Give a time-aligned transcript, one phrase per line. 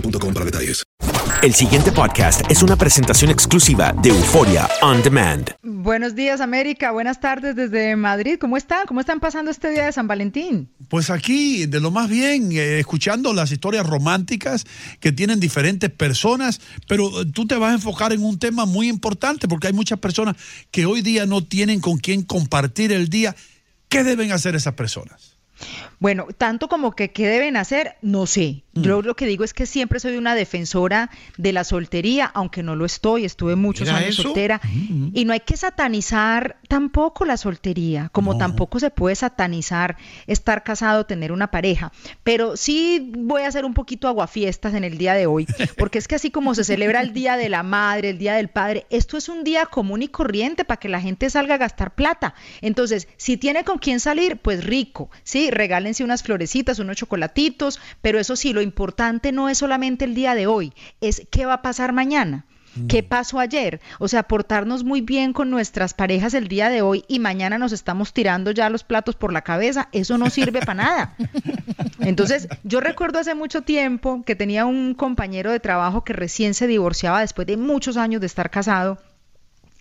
[0.00, 0.82] boostmobile.com para detalles.
[1.42, 5.50] El siguiente podcast es una presentación exclusiva de Euforia On Demand.
[5.62, 6.90] Buenos días, América.
[6.92, 8.38] Buenas tardes desde Madrid.
[8.40, 8.86] ¿Cómo están?
[8.86, 10.70] ¿Cómo están pasando este día de San Valentín?
[10.88, 14.64] Pues aquí, de lo más bien, eh, escuchando las historias románticas
[14.98, 18.88] que tienen diferentes personas, pero eh, tú te vas a enfocar en un tema muy
[18.88, 20.36] importante porque hay muchas personas
[20.70, 23.36] que hoy día no tienen con quién compartir el día.
[23.88, 25.36] ¿Qué deben hacer esas personas?
[25.98, 28.62] Bueno, tanto como que qué deben hacer, no sé.
[28.74, 32.76] Yo lo que digo es que siempre soy una defensora de la soltería, aunque no
[32.76, 34.22] lo estoy, estuve muchos años eso.
[34.24, 34.60] soltera.
[35.14, 39.96] Y no hay que satanizar tampoco la soltería, como tampoco se puede satanizar
[40.26, 41.92] estar casado, tener una pareja.
[42.22, 45.46] Pero sí voy a hacer un poquito aguafiestas en el día de hoy,
[45.78, 48.48] porque es que así como se celebra el Día de la Madre, el Día del
[48.48, 51.94] Padre, esto es un día común y corriente para que la gente salga a gastar
[51.94, 52.34] plata.
[52.60, 55.50] Entonces, si tiene con quién salir, pues rico, sí,
[55.86, 60.34] regálense unas florecitas, unos chocolatitos, pero eso sí, lo importante no es solamente el día
[60.34, 62.44] de hoy, es qué va a pasar mañana.
[62.88, 63.80] ¿Qué pasó ayer?
[63.98, 67.72] O sea, portarnos muy bien con nuestras parejas el día de hoy y mañana nos
[67.72, 71.16] estamos tirando ya los platos por la cabeza, eso no sirve para nada.
[72.00, 76.66] Entonces, yo recuerdo hace mucho tiempo que tenía un compañero de trabajo que recién se
[76.66, 78.98] divorciaba después de muchos años de estar casado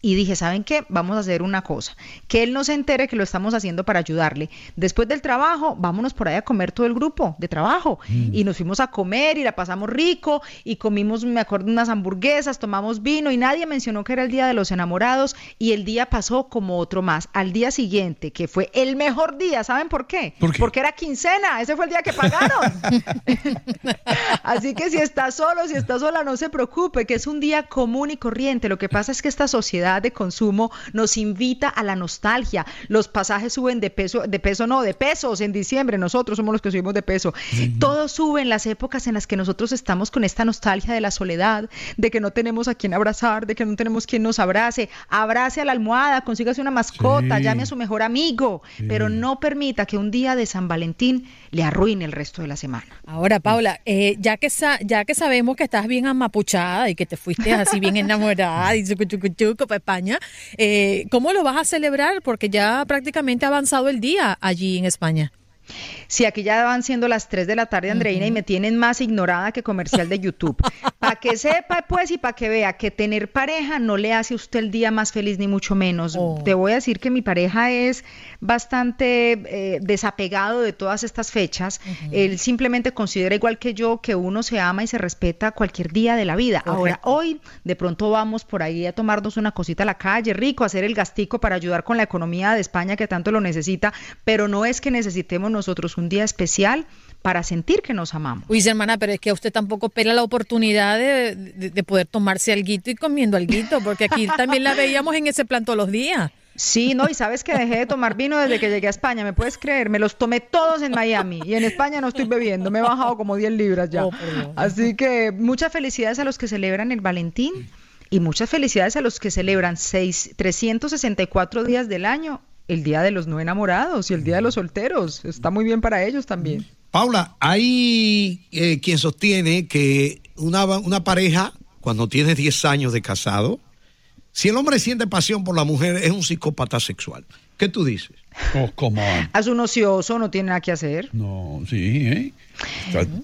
[0.06, 0.86] y dije, ¿saben qué?
[0.88, 3.98] Vamos a hacer una cosa, que él no se entere que lo estamos haciendo para
[3.98, 4.52] ayudarle.
[4.76, 7.98] Después del trabajo, vámonos por ahí a comer todo el grupo de trabajo.
[8.08, 12.60] Y nos fuimos a comer y la pasamos rico y comimos, me acuerdo, unas hamburguesas,
[12.60, 16.06] tomamos vino y nadie mencionó que era el Día de los Enamorados y el día
[16.06, 17.28] pasó como otro más.
[17.34, 20.36] Al día siguiente, que fue el mejor día, ¿saben por qué?
[20.40, 20.60] ¿Por qué?
[20.60, 22.74] Porque era quincena, ese fue el día que pagaron.
[24.44, 27.64] Así que si está solo, si está sola, no se preocupe, que es un día
[27.64, 28.70] común y corriente.
[28.70, 32.66] Lo que pasa es que esta sociedad de consumo nos invita a la nostalgia.
[32.88, 35.98] Los pasajes suben de peso, de peso no, de pesos en diciembre.
[35.98, 37.34] Nosotros somos los que subimos de peso.
[37.80, 41.12] Todo sube en las épocas en las que nosotros estamos con esta nostalgia de la
[41.12, 44.90] soledad, de que no tenemos a quien abrazar, de que no tenemos quien nos abrace.
[45.10, 47.44] Abrace a la almohada, consígase una mascota, Sí.
[47.44, 51.64] llame a su mejor amigo, pero no permita que un día de San Valentín le
[51.64, 52.86] arruine el resto de la semana.
[53.06, 57.06] Ahora, Paula, eh, ya, que sa- ya que sabemos que estás bien amapuchada y que
[57.06, 60.18] te fuiste así bien enamorada y chucu, chucu, chucu para España,
[60.58, 62.24] eh, ¿cómo lo vas a celebrar?
[62.24, 65.32] Porque ya prácticamente ha avanzado el día allí en España.
[66.08, 69.02] Si aquí ya van siendo las 3 de la tarde, Andreina, y me tienen más
[69.02, 70.58] ignorada que comercial de YouTube.
[71.00, 74.38] Para que sepa, pues, y para que vea que tener pareja no le hace a
[74.38, 76.16] usted el día más feliz, ni mucho menos.
[76.18, 76.42] Oh.
[76.44, 78.04] Te voy a decir que mi pareja es
[78.40, 81.82] bastante eh, desapegado de todas estas fechas.
[82.12, 86.16] Él simplemente considera, igual que yo, que uno se ama y se respeta cualquier día
[86.16, 86.62] de la vida.
[86.66, 90.64] Ahora, hoy, de pronto vamos por ahí a tomarnos una cosita a la calle, rico,
[90.64, 94.48] hacer el gastico para ayudar con la economía de España que tanto lo necesita, pero
[94.48, 96.86] no es que necesitemos nosotros un día especial
[97.22, 98.46] para sentir que nos amamos.
[98.48, 102.54] Uy, hermana, pero es que usted tampoco pela la oportunidad de, de- de poder tomarse
[102.54, 106.32] alguito y comiendo alguito, porque aquí también la veíamos en ese plan todos los días.
[106.58, 109.34] Sí, no, y sabes que dejé de tomar vino desde que llegué a España, ¿me
[109.34, 109.90] puedes creer?
[109.90, 113.18] Me los tomé todos en Miami y en España no estoy bebiendo, me he bajado
[113.18, 114.06] como 10 libras ya.
[114.06, 114.12] Oh.
[114.56, 117.52] Así que muchas felicidades a los que celebran el Valentín
[118.10, 123.12] y muchas felicidades a los que celebran seis, 364 días del año, el Día de
[123.12, 125.26] los No Enamorados y el Día de los Solteros.
[125.26, 126.66] Está muy bien para ellos también.
[126.92, 133.60] Paula, hay eh, quien sostiene que una, una pareja, cuando tiene 10 años de casado,
[134.32, 137.26] si el hombre siente pasión por la mujer, es un psicópata sexual.
[137.58, 138.18] ¿Qué tú dices?
[138.54, 139.30] Oh, come on.
[139.32, 141.10] Haz un ocioso, no tiene nada que hacer.
[141.14, 142.34] No, sí, ¿eh?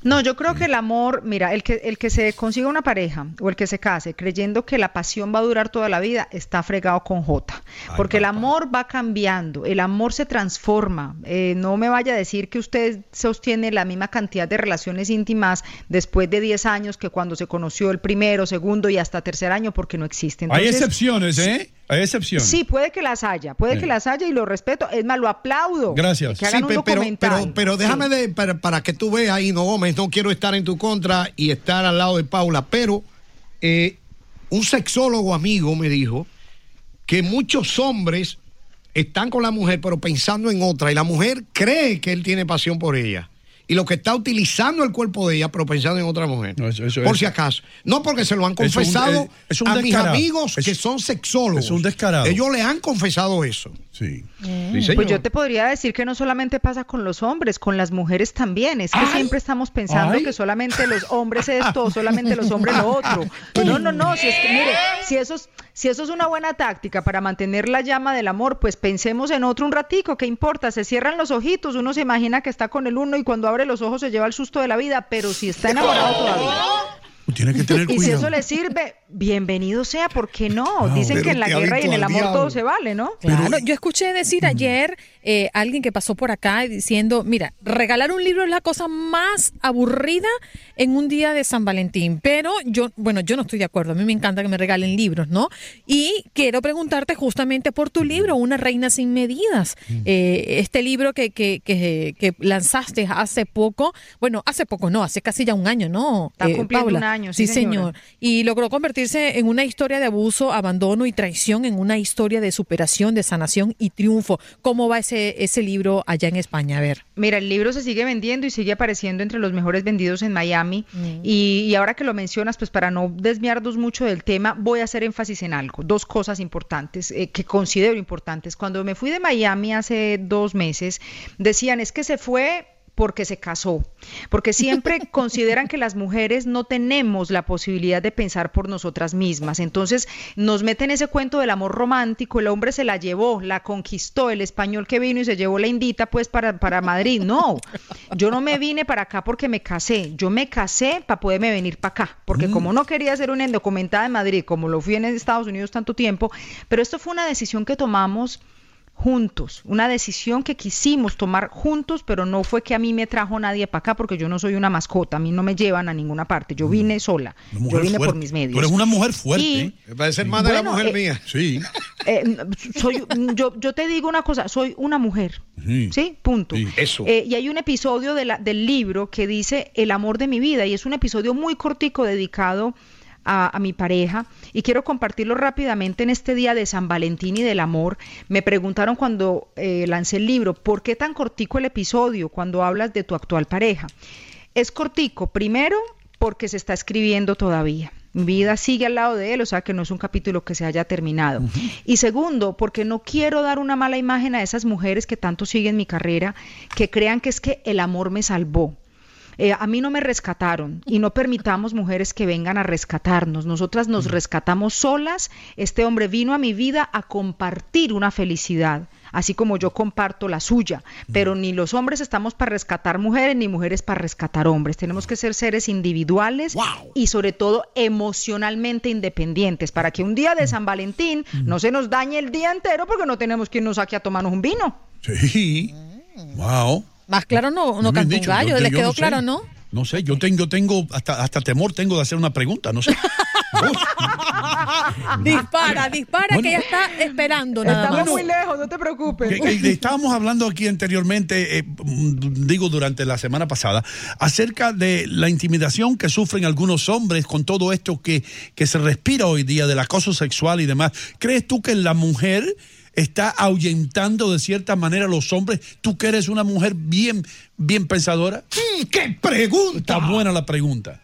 [0.03, 3.27] No, yo creo que el amor, mira, el que, el que se consiga una pareja
[3.39, 6.27] o el que se case creyendo que la pasión va a durar toda la vida,
[6.31, 7.61] está fregado con J.
[7.97, 11.15] Porque el amor va cambiando, el amor se transforma.
[11.23, 15.63] Eh, no me vaya a decir que usted sostiene la misma cantidad de relaciones íntimas
[15.89, 19.71] después de 10 años que cuando se conoció el primero, segundo y hasta tercer año,
[19.71, 20.47] porque no existe.
[20.49, 21.71] hay excepciones, ¿eh?
[21.91, 22.47] Hay excepciones.
[22.47, 23.81] Sí, puede que las haya, puede Sí.
[23.81, 24.89] que las haya y lo respeto.
[24.89, 25.93] Es más, lo aplaudo.
[25.93, 26.39] Gracias.
[26.39, 27.29] Que hagan Sí, un pe- pero, documental.
[27.41, 30.55] pero, pero déjame de, para, para que tú veas ahí, no Gómez, no quiero estar
[30.55, 33.03] en tu contra y estar al lado de Paula, pero
[33.61, 33.97] eh,
[34.49, 36.25] un sexólogo amigo me dijo
[37.05, 38.37] que muchos hombres
[38.93, 42.45] están con la mujer pero pensando en otra y la mujer cree que él tiene
[42.45, 43.29] pasión por ella.
[43.67, 46.55] Y lo que está utilizando el cuerpo de ella, pero pensando en otra mujer.
[46.57, 47.63] No, eso- eso por si acaso.
[47.85, 50.65] No porque se lo han Es un- confesado eh, es un a mis amigos Es-
[50.65, 51.65] que son sexólogos.
[51.65, 52.25] es un descarado.
[52.25, 53.71] Ellos le han confesado eso.
[53.91, 54.23] Sí.
[54.41, 54.95] Sí, señor.
[54.95, 58.33] Pues yo te podría decir que no solamente pasa con los hombres, con las mujeres
[58.33, 58.81] también.
[58.81, 60.23] Es que siempre estamos pensando ay.
[60.23, 63.25] que solamente los hombres esto, o solamente los hombres lo otro.
[63.65, 64.17] No, no, no.
[64.17, 64.71] Si es que, mire,
[65.05, 68.59] si eso es, si eso es una buena táctica para mantener la llama del amor,
[68.59, 70.17] pues pensemos en otro un ratico.
[70.17, 70.71] ¿Qué importa?
[70.71, 73.60] Se cierran los ojitos, uno se imagina que está con el uno y cuando abre
[73.65, 76.80] los ojos se lleva el susto de la vida, pero si está enamorado todavía.
[77.33, 78.17] Tiene que tener Y si cuidado.
[78.19, 80.89] eso le sirve, bienvenido sea, ¿por qué no?
[80.95, 83.11] Dicen que en la guerra y en el amor todo se vale, ¿no?
[83.19, 88.23] Claro, yo escuché decir ayer eh, alguien que pasó por acá diciendo, mira, regalar un
[88.23, 90.27] libro es la cosa más aburrida
[90.75, 93.95] en un día de San Valentín, pero yo, bueno, yo no estoy de acuerdo, a
[93.95, 95.49] mí me encanta que me regalen libros, ¿no?
[95.85, 99.75] Y quiero preguntarte justamente por tu libro, Una reina sin medidas,
[100.05, 105.21] Eh, este libro que, que, que, que lanzaste hace poco, bueno, hace poco no, hace
[105.21, 106.29] casi ya un año, ¿no?
[106.31, 106.97] Está Eh, cumpliendo Paula?
[106.99, 111.65] un año, sí, señor y logró convertirse en una historia de abuso, abandono y traición,
[111.65, 114.39] en una historia de superación, de sanación y triunfo.
[114.61, 116.77] ¿Cómo va ese, ese libro allá en España?
[116.77, 117.05] A ver.
[117.15, 120.85] Mira, el libro se sigue vendiendo y sigue apareciendo entre los mejores vendidos en Miami.
[121.23, 124.83] Y, y ahora que lo mencionas, pues para no desviarnos mucho del tema, voy a
[124.83, 125.83] hacer énfasis en algo.
[125.83, 128.55] Dos cosas importantes eh, que considero importantes.
[128.55, 131.01] Cuando me fui de Miami hace dos meses,
[131.37, 132.67] decían, es que se fue
[133.01, 133.83] porque se casó,
[134.29, 139.59] porque siempre consideran que las mujeres no tenemos la posibilidad de pensar por nosotras mismas.
[139.59, 144.29] Entonces nos meten ese cuento del amor romántico, el hombre se la llevó, la conquistó,
[144.29, 147.23] el español que vino y se llevó la indita pues para, para Madrid.
[147.23, 147.57] No,
[148.15, 151.79] yo no me vine para acá porque me casé, yo me casé para poderme venir
[151.79, 155.05] para acá, porque como no quería ser una indocumentada en Madrid, como lo fui en
[155.05, 156.31] Estados Unidos tanto tiempo,
[156.67, 158.41] pero esto fue una decisión que tomamos
[159.01, 163.39] juntos, una decisión que quisimos tomar juntos, pero no fue que a mí me trajo
[163.39, 165.93] nadie para acá porque yo no soy una mascota, a mí no me llevan a
[165.93, 168.53] ninguna parte, yo vine sola, yo vine por mis medios.
[168.53, 169.43] Tú eres una mujer fuerte.
[169.45, 169.73] Y- ¿eh?
[169.87, 171.21] Me parece hermana de la mujer eh, mía.
[171.25, 171.59] Sí.
[172.05, 172.37] Eh,
[172.79, 173.03] soy,
[173.33, 175.89] yo, yo te digo una cosa, soy una mujer, Sí.
[175.91, 176.17] ¿sí?
[176.21, 176.55] Punto.
[176.55, 176.67] Sí.
[176.77, 177.03] Eso.
[177.07, 180.39] Eh, y hay un episodio de la- del libro que dice El amor de mi
[180.39, 182.73] vida y es un episodio muy cortico dedicado a,
[183.23, 187.59] a mi pareja y quiero compartirlo rápidamente en este día de San Valentín y del
[187.59, 187.97] amor.
[188.27, 192.93] Me preguntaron cuando eh, lancé el libro, ¿por qué tan cortico el episodio cuando hablas
[192.93, 193.87] de tu actual pareja?
[194.53, 195.77] Es cortico, primero
[196.19, 197.91] porque se está escribiendo todavía.
[198.13, 200.53] Mi vida sigue al lado de él, o sea que no es un capítulo que
[200.53, 201.41] se haya terminado.
[201.85, 205.77] Y segundo, porque no quiero dar una mala imagen a esas mujeres que tanto siguen
[205.77, 206.35] mi carrera,
[206.75, 208.75] que crean que es que el amor me salvó.
[209.37, 213.45] Eh, a mí no me rescataron y no permitamos mujeres que vengan a rescatarnos.
[213.45, 215.31] Nosotras nos rescatamos solas.
[215.57, 220.39] Este hombre vino a mi vida a compartir una felicidad, así como yo comparto la
[220.39, 220.83] suya.
[221.11, 224.77] Pero ni los hombres estamos para rescatar mujeres, ni mujeres para rescatar hombres.
[224.77, 226.55] Tenemos que ser seres individuales
[226.93, 231.89] y sobre todo emocionalmente independientes para que un día de San Valentín no se nos
[231.89, 234.75] dañe el día entero porque no tenemos quien nos saque a tomarnos un vino.
[235.01, 235.73] Sí.
[236.35, 236.85] Wow.
[237.11, 238.31] Más claro no, no canta un dicho.
[238.31, 238.97] gallo, Yo- ¿les quedó no sé.
[239.01, 239.41] claro, no?
[239.71, 242.81] No sé, yo tengo, yo tengo hasta, hasta temor tengo de hacer una pregunta, no
[242.81, 242.91] sé.
[245.23, 246.41] dispara, dispara Bueno.
[246.41, 248.09] que ella está esperando nada Estamos más.
[248.09, 249.29] muy lejos, no te preocupes.
[249.29, 253.83] Que- que estábamos hablando aquí anteriormente, eh, mm, digo durante la semana pasada,
[254.19, 258.23] acerca de la intimidación que sufren algunos hombres con todo esto que,
[258.55, 260.91] que se respira hoy día del acoso sexual y demás.
[261.19, 262.45] ¿Crees tú que la mujer
[262.93, 265.59] está ahuyentando de cierta manera a los hombres?
[265.81, 267.23] Tú que eres una mujer bien,
[267.57, 268.43] bien pensadora.
[268.51, 269.79] Mm, ¡Qué pregunta!
[269.79, 271.01] Está buena la pregunta.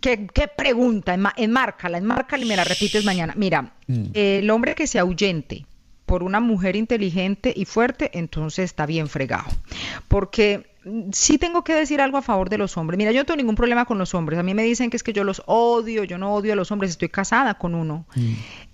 [0.00, 1.18] ¿Qué, qué pregunta?
[1.36, 3.34] Enmárcala, enmárcala y me la repites mañana.
[3.36, 5.66] Mira, eh, el hombre que se ahuyente
[6.06, 9.48] por una mujer inteligente y fuerte, entonces está bien fregado.
[10.08, 10.69] Porque mm,
[11.12, 12.96] sí tengo que decir algo a favor de los hombres.
[12.96, 14.38] Mira, yo no tengo ningún problema con los hombres.
[14.38, 16.70] A mí me dicen que es que yo los odio, yo no odio a los
[16.72, 18.06] hombres, estoy casada con uno.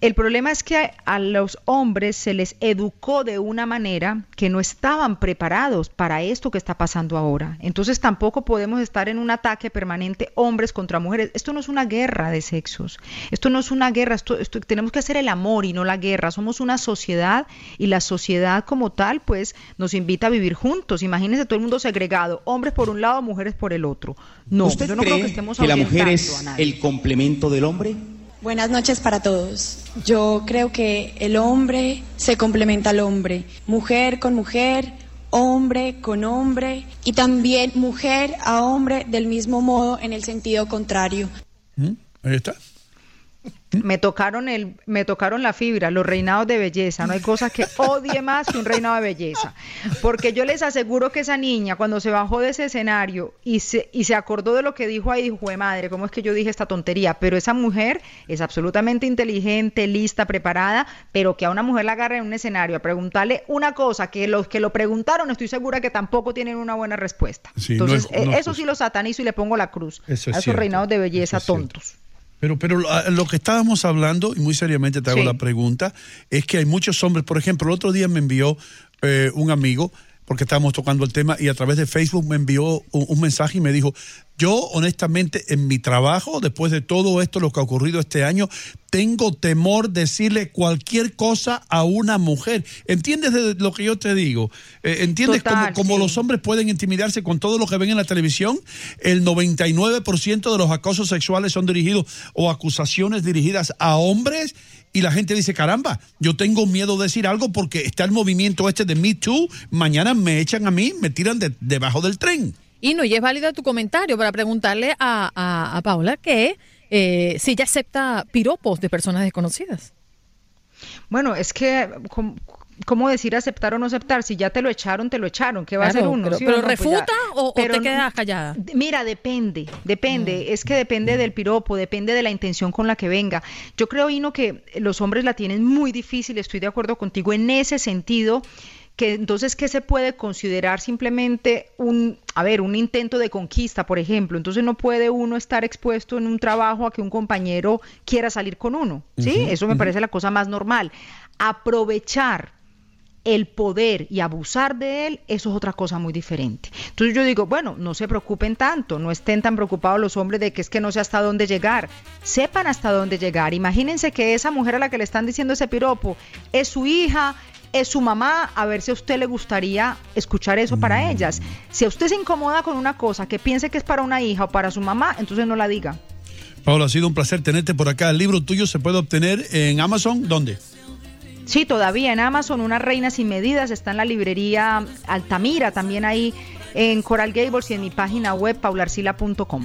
[0.00, 4.48] El problema es que a, a los hombres se les educó de una manera que
[4.50, 7.56] no estaban preparados para esto que está pasando ahora.
[7.60, 11.30] Entonces tampoco podemos estar en un ataque permanente hombres contra mujeres.
[11.34, 12.98] Esto no es una guerra de sexos.
[13.30, 14.14] Esto no es una guerra.
[14.14, 16.30] Esto, esto- tenemos que hacer el amor y no la guerra.
[16.30, 17.46] Somos una sociedad
[17.78, 21.02] y la sociedad como tal pues nos invita a vivir juntos.
[21.02, 24.16] Imagínense todo el mundo segregado, hombres por un lado, mujeres por el otro.
[24.50, 27.64] No, ¿Usted yo no cree creo que estemos que la mujer es el complemento del
[27.64, 27.96] hombre?
[28.42, 29.78] Buenas noches para todos.
[30.04, 34.92] Yo creo que el hombre se complementa al hombre, mujer con mujer,
[35.30, 41.30] hombre con hombre y también mujer a hombre del mismo modo en el sentido contrario.
[41.76, 41.92] ¿Mm?
[42.24, 42.54] Ahí está.
[43.82, 47.06] Me tocaron el, me tocaron la fibra, los reinados de belleza.
[47.06, 49.54] No hay cosa que odie más que un reinado de belleza.
[50.00, 53.90] Porque yo les aseguro que esa niña, cuando se bajó de ese escenario y se,
[53.92, 56.32] y se acordó de lo que dijo ahí, dijo, "Jue madre, ¿cómo es que yo
[56.32, 57.14] dije esta tontería?
[57.14, 62.18] Pero esa mujer es absolutamente inteligente, lista, preparada, pero que a una mujer la agarre
[62.18, 65.90] en un escenario a preguntarle una cosa que los que lo preguntaron, estoy segura que
[65.90, 67.52] tampoco tienen una buena respuesta.
[67.56, 70.02] Sí, Entonces, es- no es eh, eso sí lo satanizo y le pongo la cruz.
[70.06, 71.96] Eso es a esos cierto, reinados de belleza tontos.
[72.46, 75.26] Pero, pero lo, a- lo que estábamos hablando, y muy seriamente te hago Sí.
[75.26, 75.92] la pregunta,
[76.30, 78.56] es que hay muchos hombres, por ejemplo, el otro día me envió
[79.02, 79.92] eh, un amigo,
[80.26, 83.58] porque estábamos tocando el tema, y a través de Facebook me envió un, un mensaje
[83.58, 83.94] y me dijo,
[84.38, 88.48] yo honestamente en mi trabajo, después de todo esto, lo que ha ocurrido este año,
[88.90, 92.64] tengo temor decirle cualquier cosa a una mujer.
[92.86, 94.50] ¿Entiendes de lo que yo te digo?
[94.82, 97.96] Eh, ¿Entiendes Total, cómo, cómo los hombres pueden intimidarse con todo lo que ven en
[97.96, 98.58] la televisión?
[99.00, 104.54] El 99% de los acosos sexuales son dirigidos o acusaciones dirigidas a hombres
[104.92, 108.68] y la gente dice, caramba, yo tengo miedo de decir algo porque está el movimiento
[108.68, 112.54] este de Me Too, mañana me echan a mí, me tiran de- debajo del tren.
[112.80, 116.58] Y no, y es válido tu comentario para preguntarle a, a- a Paula que
[116.90, 119.92] eh, si ella acepta piropos de personas desconocidas.
[121.08, 122.36] Bueno, es que, ¿cómo,
[122.84, 124.22] cómo decir aceptar o no aceptar?
[124.22, 125.64] Si ya te lo echaron, te lo echaron.
[125.64, 126.24] ¿Qué va a hacer uno?
[126.24, 126.64] pero- ¿Sí pero no?
[126.64, 126.78] Pues.
[126.78, 128.54] ¿refuta o- o te quedas callada?
[128.74, 130.52] Mira, depende, depende.
[130.52, 133.42] Es que depende del piropo, depende de la intención con la que venga.
[133.76, 137.48] Yo creo, Ino, que los hombres la tienen muy difícil, estoy de acuerdo contigo en
[137.48, 138.42] ese sentido
[138.96, 143.98] que entonces qué se puede considerar simplemente un a ver un intento de conquista por
[143.98, 148.30] ejemplo entonces no puede uno estar expuesto en un trabajo a que un compañero quiera
[148.30, 150.92] salir con uno sí eso me parece la cosa más normal.
[151.38, 152.52] Aprovechar
[153.24, 156.70] el poder y abusar de él, eso es otra cosa muy diferente.
[156.90, 160.52] Entonces yo digo, bueno, no se preocupen tanto, no estén tan preocupados los hombres de
[160.52, 161.88] que es que no sé hasta dónde llegar,
[162.22, 163.52] sepan hasta dónde llegar.
[163.52, 166.16] Imagínense que esa mujer a la que le están diciendo ese piropo
[166.52, 167.34] es su hija,
[167.72, 171.40] es su mamá, a ver si a usted le gustaría escuchar eso para ellas.
[171.70, 174.44] Si a usted se incomoda con una cosa que piense que es para una hija
[174.44, 175.98] o para su mamá, entonces no la diga.
[176.64, 178.10] Paula, ha sido un placer tenerte por acá.
[178.10, 180.58] El libro tuyo se puede obtener en Amazon, ¿dónde?
[181.44, 186.34] Sí, todavía en Amazon, Una Reina Sin Medidas, está en la librería Altamira, también ahí
[186.74, 189.64] en Coral Gables y en mi página web paularcila.com.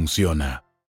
[0.00, 0.69] funciona.